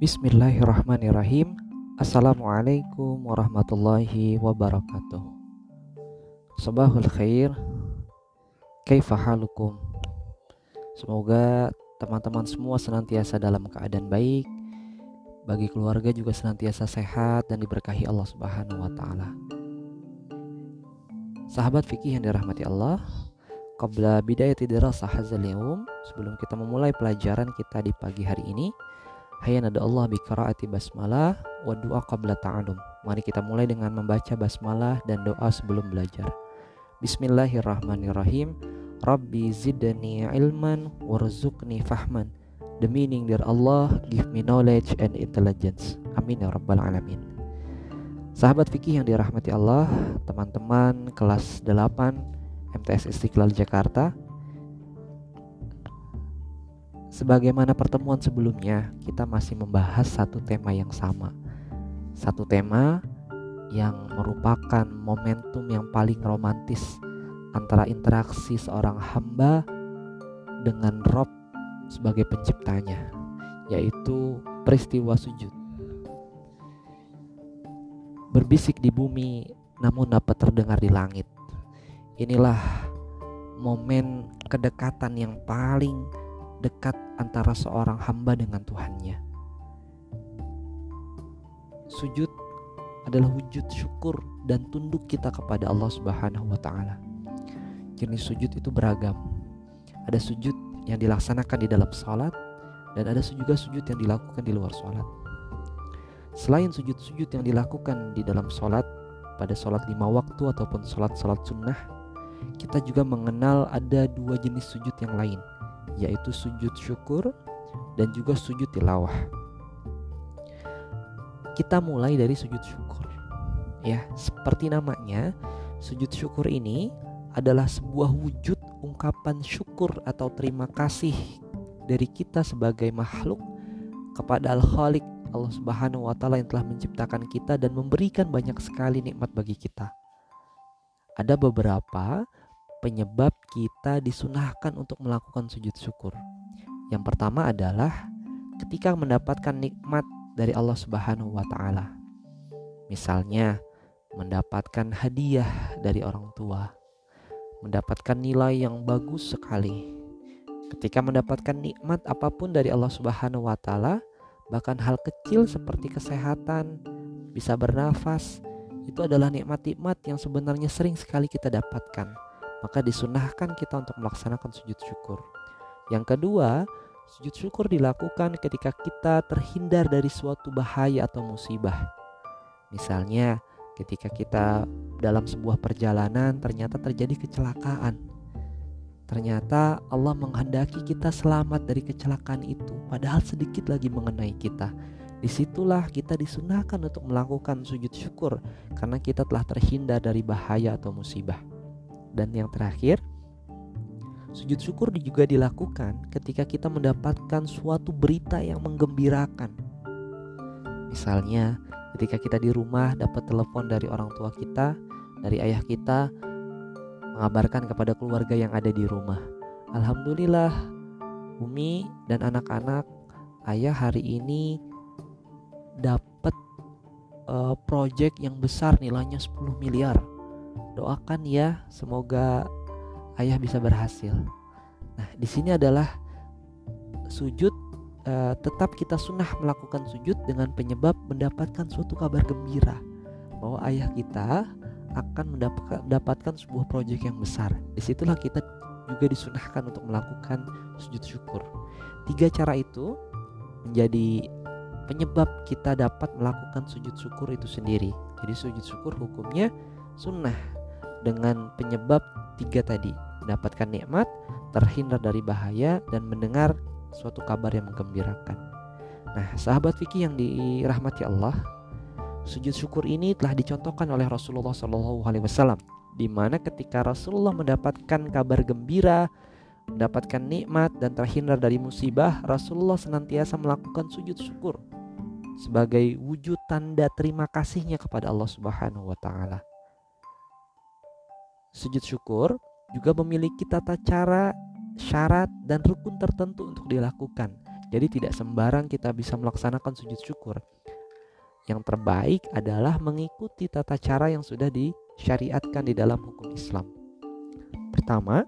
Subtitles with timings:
[0.00, 1.60] Bismillahirrahmanirrahim.
[2.00, 5.20] Assalamualaikum warahmatullahi wabarakatuh.
[6.56, 7.52] Sabahul khair.
[8.88, 9.76] Kaifa halukum?
[10.96, 11.68] Semoga
[12.00, 14.48] teman-teman semua senantiasa dalam keadaan baik.
[15.44, 19.28] Bagi keluarga juga senantiasa sehat dan diberkahi Allah subhanahu wa ta'ala.
[21.44, 23.04] Sahabat fikih yang dirahmati Allah
[23.76, 25.44] Qabla bidayati dirasah hazal
[26.08, 28.72] Sebelum kita memulai pelajaran kita di pagi hari ini
[29.40, 31.32] Hayya nada Allah bi qiraati basmalah
[31.64, 32.76] wa doa qabla ta'allum.
[33.08, 36.28] Mari kita mulai dengan membaca basmalah dan doa sebelum belajar.
[37.00, 38.52] Bismillahirrahmanirrahim.
[39.00, 42.28] Rabbi zidni ilman warzuqni fahman.
[42.84, 45.96] The meaning dear Allah, give me knowledge and intelligence.
[46.20, 47.16] Amin ya rabbal alamin.
[48.36, 49.88] Sahabat fikih yang dirahmati Allah,
[50.28, 54.12] teman-teman kelas 8 MTS Istiqlal Jakarta,
[57.10, 61.34] Sebagaimana pertemuan sebelumnya, kita masih membahas satu tema yang sama.
[62.14, 63.02] Satu tema
[63.74, 67.02] yang merupakan momentum yang paling romantis
[67.50, 69.66] antara interaksi seorang hamba
[70.62, 71.26] dengan Rob
[71.90, 73.10] sebagai penciptanya,
[73.66, 75.50] yaitu peristiwa sujud.
[78.30, 79.50] Berbisik di bumi
[79.82, 81.26] namun dapat terdengar di langit.
[82.22, 82.86] Inilah
[83.58, 86.06] momen kedekatan yang paling
[86.60, 89.16] dekat antara seorang hamba dengan Tuhannya.
[91.90, 92.30] Sujud
[93.10, 94.14] adalah wujud syukur
[94.46, 97.00] dan tunduk kita kepada Allah Subhanahu wa taala.
[97.98, 99.18] Jenis sujud itu beragam.
[100.06, 100.54] Ada sujud
[100.88, 102.32] yang dilaksanakan di dalam salat
[102.96, 105.04] dan ada juga sujud yang dilakukan di luar salat.
[106.30, 108.86] Selain sujud-sujud yang dilakukan di dalam salat
[109.36, 111.76] pada salat lima waktu ataupun salat-salat sunnah,
[112.56, 115.40] kita juga mengenal ada dua jenis sujud yang lain,
[116.00, 117.28] yaitu sujud syukur
[118.00, 119.12] dan juga sujud tilawah.
[121.52, 123.04] Kita mulai dari sujud syukur.
[123.84, 125.36] Ya, seperti namanya,
[125.76, 126.88] sujud syukur ini
[127.36, 131.14] adalah sebuah wujud ungkapan syukur atau terima kasih
[131.84, 133.38] dari kita sebagai makhluk
[134.16, 139.30] kepada Al-Khaliq Allah Subhanahu wa taala yang telah menciptakan kita dan memberikan banyak sekali nikmat
[139.30, 139.94] bagi kita.
[141.14, 142.26] Ada beberapa
[142.80, 146.16] penyebab kita disunahkan untuk melakukan sujud syukur.
[146.88, 148.08] Yang pertama adalah
[148.64, 150.02] ketika mendapatkan nikmat
[150.34, 151.92] dari Allah Subhanahu wa taala.
[152.90, 153.60] Misalnya,
[154.16, 156.74] mendapatkan hadiah dari orang tua,
[157.62, 159.94] mendapatkan nilai yang bagus sekali.
[160.74, 164.02] Ketika mendapatkan nikmat apa pun dari Allah Subhanahu wa taala,
[164.50, 166.82] bahkan hal kecil seperti kesehatan,
[167.30, 168.42] bisa bernafas,
[168.90, 172.29] itu adalah nikmat-nikmat yang sebenarnya sering sekali kita dapatkan
[172.60, 175.20] maka disunahkan kita untuk melaksanakan sujud syukur.
[175.88, 176.64] Yang kedua,
[177.18, 181.90] sujud syukur dilakukan ketika kita terhindar dari suatu bahaya atau musibah.
[182.70, 183.42] Misalnya,
[183.80, 184.68] ketika kita
[185.00, 187.96] dalam sebuah perjalanan ternyata terjadi kecelakaan.
[189.08, 194.70] Ternyata Allah menghendaki kita selamat dari kecelakaan itu, padahal sedikit lagi mengenai kita.
[195.18, 198.38] Di situlah kita disunahkan untuk melakukan sujud syukur
[198.78, 201.49] karena kita telah terhindar dari bahaya atau musibah.
[202.10, 202.98] Dan yang terakhir,
[204.34, 209.50] sujud syukur juga dilakukan ketika kita mendapatkan suatu berita yang menggembirakan.
[210.90, 211.58] Misalnya,
[211.94, 214.74] ketika kita di rumah dapat telepon dari orang tua kita,
[215.22, 216.10] dari ayah kita,
[217.14, 219.20] mengabarkan kepada keluarga yang ada di rumah.
[219.70, 220.50] Alhamdulillah,
[221.38, 222.88] Umi dan anak-anak,
[223.46, 224.58] ayah hari ini
[225.78, 226.34] dapat
[227.30, 229.96] uh, project yang besar nilainya 10 miliar
[230.74, 232.46] doakan ya semoga
[233.18, 234.14] ayah bisa berhasil.
[234.96, 235.88] Nah, di sini adalah
[237.10, 237.52] sujud
[238.06, 242.78] uh, tetap kita sunnah melakukan sujud dengan penyebab mendapatkan suatu kabar gembira
[243.40, 244.46] bahwa ayah kita
[244.94, 247.54] akan mendapatkan sebuah proyek yang besar.
[247.78, 248.42] Di situlah kita
[248.90, 250.42] juga disunahkan untuk melakukan
[250.82, 251.42] sujud syukur.
[252.10, 252.98] Tiga cara itu
[253.70, 254.26] menjadi
[254.90, 257.94] penyebab kita dapat melakukan sujud syukur itu sendiri.
[258.18, 259.54] Jadi sujud syukur hukumnya
[259.94, 260.34] sunnah
[261.06, 262.02] dengan penyebab
[262.36, 262.92] tiga tadi.
[263.24, 264.08] Mendapatkan nikmat
[264.56, 266.56] terhindar dari bahaya dan mendengar
[266.90, 268.36] suatu kabar yang menggembirakan.
[269.14, 271.34] Nah sahabat fikih yang dirahmati Allah
[272.24, 275.58] sujud syukur ini telah dicontohkan oleh Rasulullah Shallallahu Alaihi Wasallam
[275.96, 279.10] di mana ketika Rasulullah mendapatkan kabar gembira
[279.66, 284.58] mendapatkan nikmat dan terhindar dari musibah Rasulullah senantiasa melakukan sujud syukur
[285.40, 289.49] sebagai wujud tanda terima kasihnya kepada Allah Subhanahu wa taala
[291.50, 292.38] Sujud syukur
[292.70, 294.30] juga memiliki tata cara,
[294.78, 297.34] syarat, dan rukun tertentu untuk dilakukan.
[297.70, 300.38] Jadi tidak sembarang kita bisa melaksanakan sujud syukur.
[301.46, 306.66] Yang terbaik adalah mengikuti tata cara yang sudah disyariatkan di dalam hukum Islam.
[307.74, 308.22] Pertama,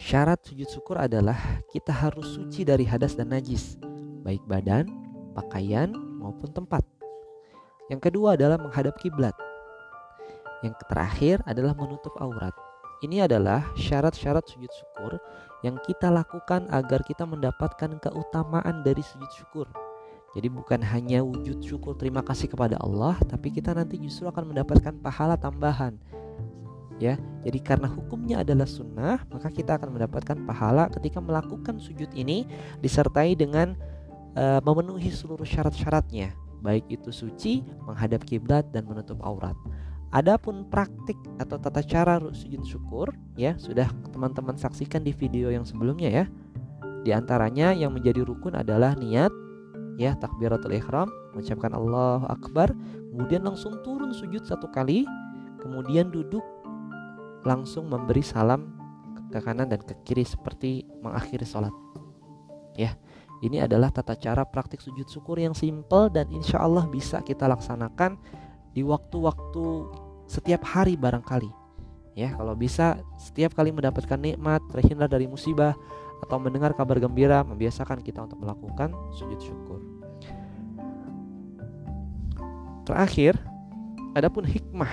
[0.00, 1.36] syarat sujud syukur adalah
[1.68, 3.76] kita harus suci dari hadas dan najis,
[4.24, 4.88] baik badan,
[5.36, 6.84] pakaian, maupun tempat.
[7.92, 9.36] Yang kedua adalah menghadap kiblat.
[10.62, 12.54] Yang terakhir adalah menutup aurat.
[13.02, 15.18] Ini adalah syarat-syarat sujud syukur
[15.66, 19.66] yang kita lakukan agar kita mendapatkan keutamaan dari sujud syukur.
[20.32, 24.94] Jadi bukan hanya wujud syukur terima kasih kepada Allah, tapi kita nanti justru akan mendapatkan
[25.02, 25.98] pahala tambahan.
[27.02, 32.46] Ya, jadi karena hukumnya adalah sunnah, maka kita akan mendapatkan pahala ketika melakukan sujud ini
[32.78, 33.74] disertai dengan
[34.38, 36.32] uh, memenuhi seluruh syarat-syaratnya,
[36.62, 39.58] baik itu suci, menghadap kiblat dan menutup aurat.
[40.12, 46.12] Adapun praktik atau tata cara sujud syukur ya sudah teman-teman saksikan di video yang sebelumnya
[46.12, 46.24] ya.
[47.02, 49.32] Di antaranya yang menjadi rukun adalah niat
[49.96, 52.76] ya takbiratul ihram, mengucapkan Allahu akbar,
[53.12, 55.08] kemudian langsung turun sujud satu kali,
[55.64, 56.44] kemudian duduk
[57.48, 58.68] langsung memberi salam
[59.32, 61.72] ke kanan dan ke kiri seperti mengakhiri sholat.
[62.76, 62.96] Ya,
[63.40, 68.16] ini adalah tata cara praktik sujud syukur yang simple dan insya Allah bisa kita laksanakan
[68.72, 69.64] di waktu-waktu
[70.28, 71.48] setiap hari barangkali.
[72.12, 75.72] Ya, kalau bisa setiap kali mendapatkan nikmat, terhindar dari musibah
[76.24, 79.80] atau mendengar kabar gembira, membiasakan kita untuk melakukan sujud syukur.
[82.84, 83.40] Terakhir,
[84.12, 84.92] adapun hikmah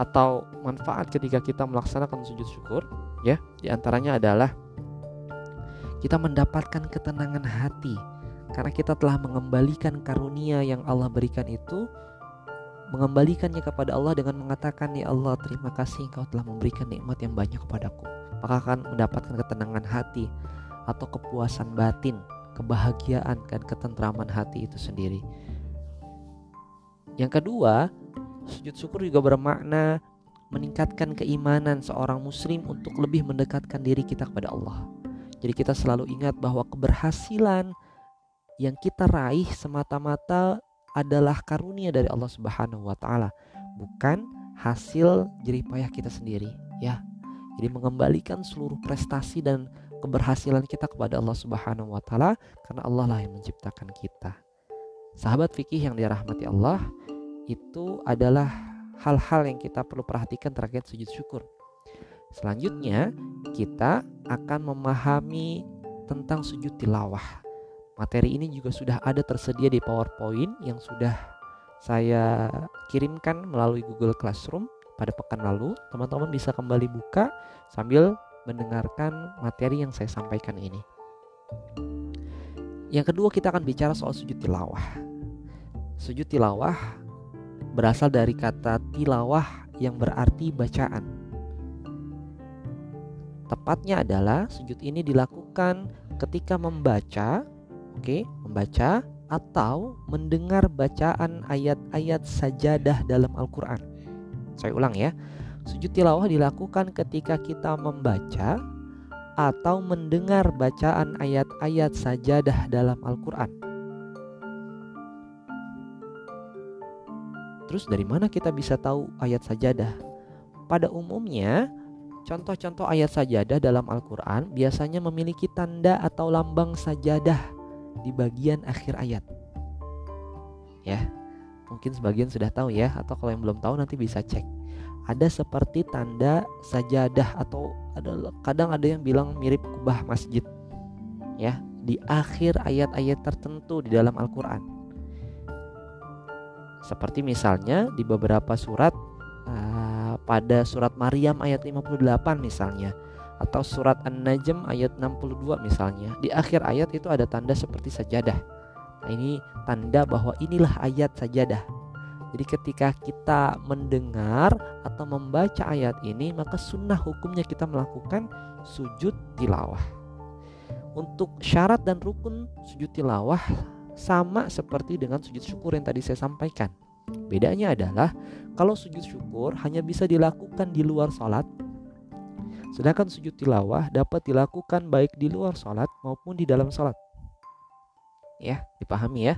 [0.00, 2.82] atau manfaat ketika kita melaksanakan sujud syukur,
[3.20, 4.56] ya, di antaranya adalah
[6.00, 7.92] kita mendapatkan ketenangan hati
[8.56, 11.86] karena kita telah mengembalikan karunia yang Allah berikan itu
[12.90, 17.58] mengembalikannya kepada Allah dengan mengatakan ya Allah terima kasih engkau telah memberikan nikmat yang banyak
[17.62, 18.06] kepadaku.
[18.42, 20.26] Maka akan mendapatkan ketenangan hati
[20.88, 22.18] atau kepuasan batin
[22.58, 25.22] kebahagiaan dan ketentraman hati itu sendiri.
[27.16, 27.88] Yang kedua
[28.44, 30.02] sujud syukur juga bermakna
[30.50, 34.82] meningkatkan keimanan seorang muslim untuk lebih mendekatkan diri kita kepada Allah.
[35.40, 37.72] Jadi kita selalu ingat bahwa keberhasilan
[38.60, 40.60] yang kita raih semata-mata
[40.96, 43.30] adalah karunia dari Allah Subhanahu wa taala,
[43.78, 44.26] bukan
[44.58, 46.50] hasil jerih payah kita sendiri,
[46.82, 47.00] ya.
[47.58, 49.68] Jadi mengembalikan seluruh prestasi dan
[50.00, 52.34] keberhasilan kita kepada Allah Subhanahu wa taala
[52.64, 54.32] karena Allah lah yang menciptakan kita.
[55.14, 56.80] Sahabat fikih yang dirahmati Allah,
[57.50, 58.48] itu adalah
[59.02, 61.42] hal-hal yang kita perlu perhatikan terkait sujud syukur.
[62.30, 63.10] Selanjutnya,
[63.52, 65.66] kita akan memahami
[66.06, 67.39] tentang sujud tilawah.
[68.00, 71.12] Materi ini juga sudah ada tersedia di PowerPoint yang sudah
[71.84, 72.48] saya
[72.88, 74.64] kirimkan melalui Google Classroom
[74.96, 75.76] pada pekan lalu.
[75.92, 77.28] Teman-teman bisa kembali buka
[77.68, 78.16] sambil
[78.48, 80.80] mendengarkan materi yang saya sampaikan ini.
[82.88, 84.96] Yang kedua kita akan bicara soal sujud tilawah.
[86.00, 86.80] Sujud tilawah
[87.76, 91.04] berasal dari kata tilawah yang berarti bacaan.
[93.44, 97.44] Tepatnya adalah sujud ini dilakukan ketika membaca
[97.98, 103.78] Oke, membaca atau mendengar bacaan ayat-ayat sajadah dalam Al-Quran.
[104.58, 105.14] Saya ulang ya,
[105.64, 108.58] sujud tilawah dilakukan ketika kita membaca
[109.38, 113.48] atau mendengar bacaan ayat-ayat sajadah dalam Al-Quran.
[117.70, 119.94] Terus dari mana kita bisa tahu ayat sajadah?
[120.66, 121.70] Pada umumnya,
[122.26, 127.59] contoh-contoh ayat sajadah dalam Al-Quran biasanya memiliki tanda atau lambang sajadah
[128.02, 129.24] di bagian akhir ayat.
[130.86, 131.10] Ya,
[131.68, 134.42] mungkin sebagian sudah tahu ya, atau kalau yang belum tahu nanti bisa cek.
[135.08, 140.44] Ada seperti tanda sajadah atau ada kadang ada yang bilang mirip kubah masjid.
[141.40, 144.60] Ya, di akhir ayat-ayat tertentu di dalam Al-Qur'an.
[146.80, 148.92] Seperti misalnya di beberapa surat
[149.48, 152.00] uh, pada surat Maryam ayat 58
[152.40, 152.96] misalnya
[153.40, 156.12] atau surat An-Najm ayat 62 misalnya.
[156.20, 158.36] Di akhir ayat itu ada tanda seperti sajadah.
[159.00, 161.64] Nah, ini tanda bahwa inilah ayat sajadah.
[162.30, 164.54] Jadi ketika kita mendengar
[164.86, 168.30] atau membaca ayat ini maka sunnah hukumnya kita melakukan
[168.62, 169.82] sujud tilawah.
[170.94, 173.40] Untuk syarat dan rukun sujud tilawah
[173.98, 176.70] sama seperti dengan sujud syukur yang tadi saya sampaikan.
[177.26, 178.14] Bedanya adalah
[178.54, 181.42] kalau sujud syukur hanya bisa dilakukan di luar sholat
[182.70, 186.94] Sedangkan sujud tilawah dapat dilakukan baik di luar sholat maupun di dalam sholat.
[188.38, 189.36] Ya, dipahami ya.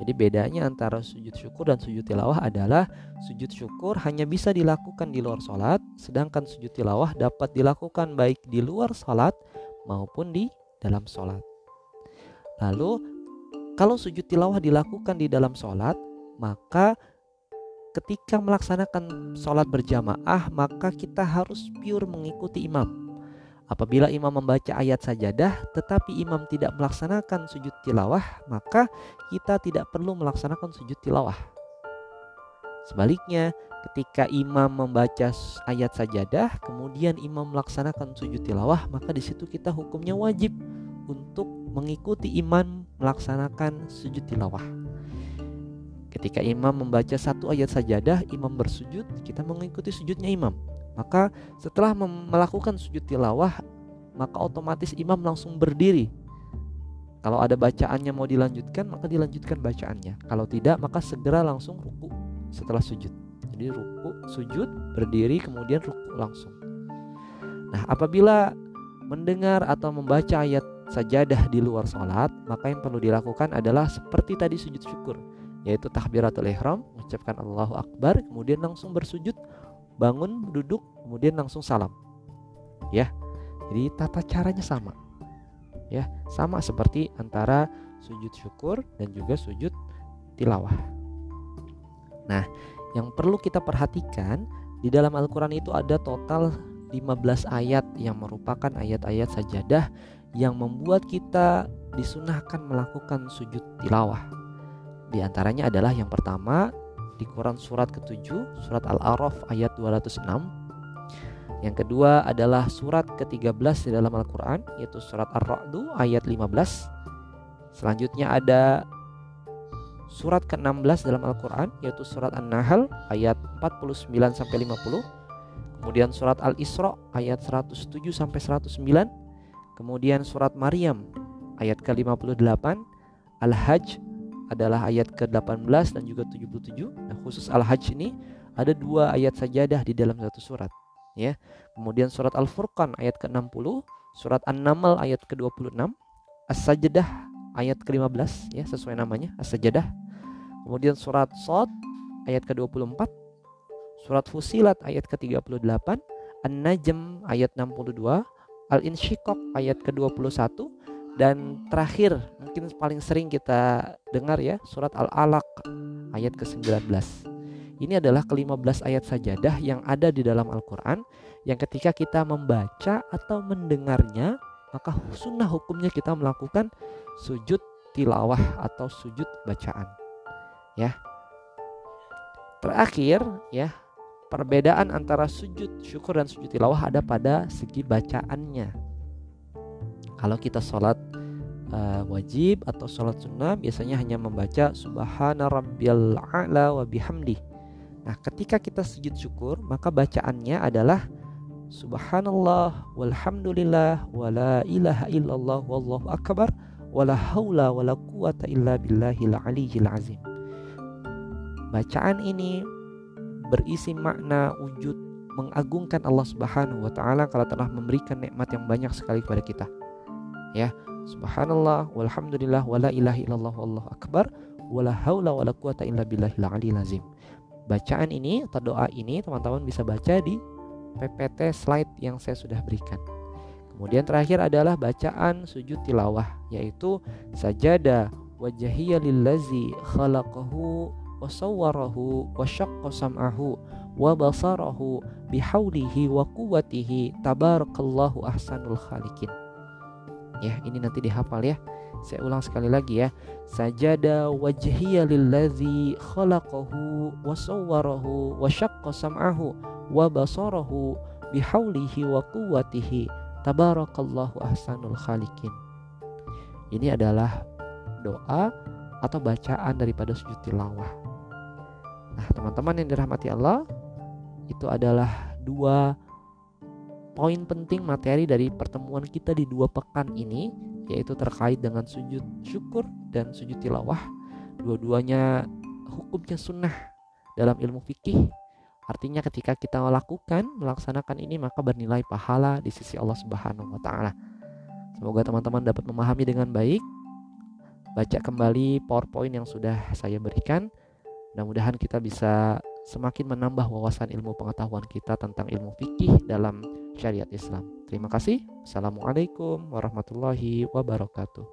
[0.00, 2.88] Jadi bedanya antara sujud syukur dan sujud tilawah adalah
[3.28, 8.64] sujud syukur hanya bisa dilakukan di luar sholat, sedangkan sujud tilawah dapat dilakukan baik di
[8.64, 9.36] luar sholat
[9.84, 10.48] maupun di
[10.80, 11.44] dalam sholat.
[12.64, 12.96] Lalu
[13.76, 16.00] kalau sujud tilawah dilakukan di dalam sholat,
[16.40, 16.96] maka
[17.90, 23.10] ketika melaksanakan sholat berjamaah, maka kita harus pure mengikuti imam.
[23.70, 28.90] Apabila imam membaca ayat sajadah, tetapi imam tidak melaksanakan sujud tilawah, maka
[29.30, 31.38] kita tidak perlu melaksanakan sujud tilawah.
[32.90, 33.54] Sebaliknya,
[33.86, 35.30] ketika imam membaca
[35.70, 40.50] ayat sajadah, kemudian imam melaksanakan sujud tilawah, maka di situ kita hukumnya wajib
[41.06, 44.79] untuk mengikuti imam melaksanakan sujud tilawah.
[46.10, 50.50] Ketika imam membaca satu ayat sajadah, imam bersujud, kita mengikuti sujudnya imam.
[50.98, 51.30] Maka
[51.62, 53.62] setelah melakukan sujud tilawah,
[54.18, 56.10] maka otomatis imam langsung berdiri.
[57.20, 60.18] Kalau ada bacaannya mau dilanjutkan, maka dilanjutkan bacaannya.
[60.26, 62.10] Kalau tidak, maka segera langsung ruku
[62.50, 63.12] setelah sujud.
[63.54, 66.52] Jadi ruku, sujud, berdiri, kemudian ruku langsung.
[67.70, 68.56] Nah, apabila
[69.04, 74.56] mendengar atau membaca ayat sajadah di luar sholat, maka yang perlu dilakukan adalah seperti tadi
[74.58, 75.20] sujud syukur,
[75.64, 79.36] yaitu takbiratul ihram, mengucapkan Allahu Akbar, kemudian langsung bersujud,
[80.00, 81.92] bangun, duduk, kemudian langsung salam.
[82.90, 83.12] Ya,
[83.68, 84.96] jadi tata caranya sama.
[85.90, 87.66] Ya, sama seperti antara
[88.00, 89.74] sujud syukur dan juga sujud
[90.40, 90.72] tilawah.
[92.30, 92.46] Nah,
[92.94, 94.46] yang perlu kita perhatikan
[94.80, 96.56] di dalam Al-Qur'an itu ada total
[96.90, 99.90] 15 ayat yang merupakan ayat-ayat sajadah
[100.34, 101.66] yang membuat kita
[101.98, 104.39] disunahkan melakukan sujud tilawah.
[105.10, 106.70] Di antaranya adalah yang pertama
[107.18, 108.30] di Quran surat ke-7,
[108.64, 110.22] surat Al-A'raf ayat 206.
[111.60, 116.88] Yang kedua adalah surat ke-13 di dalam Al-Quran, yaitu surat Ar-Ra'du ayat 15.
[117.76, 118.88] Selanjutnya ada
[120.08, 125.84] surat ke-16 dalam Al-Quran, yaitu surat An-Nahl ayat 49 sampai 50.
[125.84, 129.30] Kemudian surat Al-Isra ayat 107 sampai 109
[129.80, 131.08] Kemudian surat Maryam
[131.56, 132.76] ayat ke-58,
[133.40, 133.96] Al-Hajj
[134.50, 136.90] adalah ayat ke-18 dan juga 77.
[136.90, 138.12] Nah, khusus Al-Hajj ini
[138.58, 140.68] ada dua ayat sajadah di dalam satu surat,
[141.14, 141.38] ya.
[141.78, 143.86] Kemudian surat Al-Furqan ayat ke-60,
[144.18, 145.94] surat An-Naml ayat ke-26,
[146.50, 147.06] As-Sajdah
[147.54, 149.86] ayat ke-15 ya sesuai namanya As-Sajdah.
[150.66, 151.70] Kemudian surat Sod
[152.26, 153.06] ayat ke-24,
[154.02, 155.62] surat Fusilat ayat ke-38,
[156.42, 158.26] An-Najm ayat 62,
[158.70, 160.70] Al-Insyiqaq ayat ke-21
[161.18, 165.46] dan terakhir mungkin paling sering kita dengar ya surat Al-Alaq
[166.14, 166.86] ayat ke-19.
[167.80, 171.00] Ini adalah ke-15 ayat sajadah yang ada di dalam Al-Qur'an
[171.48, 174.36] yang ketika kita membaca atau mendengarnya
[174.70, 176.70] maka sunnah hukumnya kita melakukan
[177.24, 177.58] sujud
[177.96, 179.88] tilawah atau sujud bacaan.
[180.78, 180.94] Ya.
[182.60, 183.72] Terakhir ya,
[184.30, 188.89] Perbedaan antara sujud syukur dan sujud tilawah ada pada segi bacaannya.
[190.20, 191.00] Kalau kita sholat
[191.72, 197.40] uh, wajib atau sholat sunnah biasanya hanya membaca subhana rabbiyal a'la wa bihamdi.
[198.04, 201.08] Nah, ketika kita sujud syukur, maka bacaannya adalah
[201.72, 206.50] subhanallah walhamdulillah wala ilaha illallah wallahu akbar
[206.90, 210.20] wala haula wala quwata illa billahil aliyyil azim.
[211.70, 212.66] Bacaan ini
[213.48, 214.98] berisi makna wujud
[215.38, 219.66] mengagungkan Allah Subhanahu wa taala kalau telah memberikan nikmat yang banyak sekali kepada kita.
[220.52, 220.74] Ya,
[221.06, 224.26] subhanallah walhamdulillah wala ilaha illallah wallahu akbar
[224.70, 227.02] wala haula wala quwata illa billahil aliyil azim.
[227.70, 230.38] Bacaan ini atau doa ini teman-teman bisa baca di
[230.98, 232.98] PPT slide yang saya sudah berikan.
[233.74, 237.00] Kemudian terakhir adalah bacaan sujud tilawah yaitu
[237.32, 243.56] sajada wajahiyya lillazi khalaqahu wa sawwarahu wa syaqqa sam'ahu
[243.96, 245.00] wa basarahu
[245.32, 249.28] bihaulihi wa quwwatihi tabarakallahu ahsanul khaliqin
[250.40, 251.56] ya ini nanti dihafal ya.
[252.00, 253.08] Saya ulang sekali lagi ya.
[253.44, 259.52] Sajada wajhiya lillazi khalaqahu wa sawwarahu wa syaqqa sam'ahu
[259.92, 260.96] wa basarahu
[261.32, 263.06] bihaulihi wa quwwatihi.
[263.44, 265.52] Tabarakallahu ahsanul khaliqin.
[266.72, 267.44] Ini adalah
[268.00, 268.52] doa
[269.00, 270.88] atau bacaan daripada sujud tilawah.
[272.16, 273.64] Nah, teman-teman yang dirahmati Allah,
[274.48, 275.96] itu adalah dua
[277.20, 280.48] poin penting materi dari pertemuan kita di dua pekan ini,
[280.88, 284.00] yaitu terkait dengan sujud syukur dan sujud tilawah.
[284.56, 285.44] Dua-duanya
[285.92, 286.72] hukumnya sunnah
[287.36, 288.24] dalam ilmu fikih.
[288.88, 294.16] Artinya ketika kita melakukan, melaksanakan ini maka bernilai pahala di sisi Allah Subhanahu wa taala.
[294.96, 296.80] Semoga teman-teman dapat memahami dengan baik.
[297.92, 300.72] Baca kembali PowerPoint yang sudah saya berikan
[301.30, 302.58] Mudah-mudahan kita bisa
[302.90, 306.58] semakin menambah wawasan ilmu pengetahuan kita tentang ilmu fikih dalam
[307.00, 307.64] syariat Islam.
[307.88, 308.44] Terima kasih.
[308.68, 311.48] Assalamualaikum warahmatullahi wabarakatuh.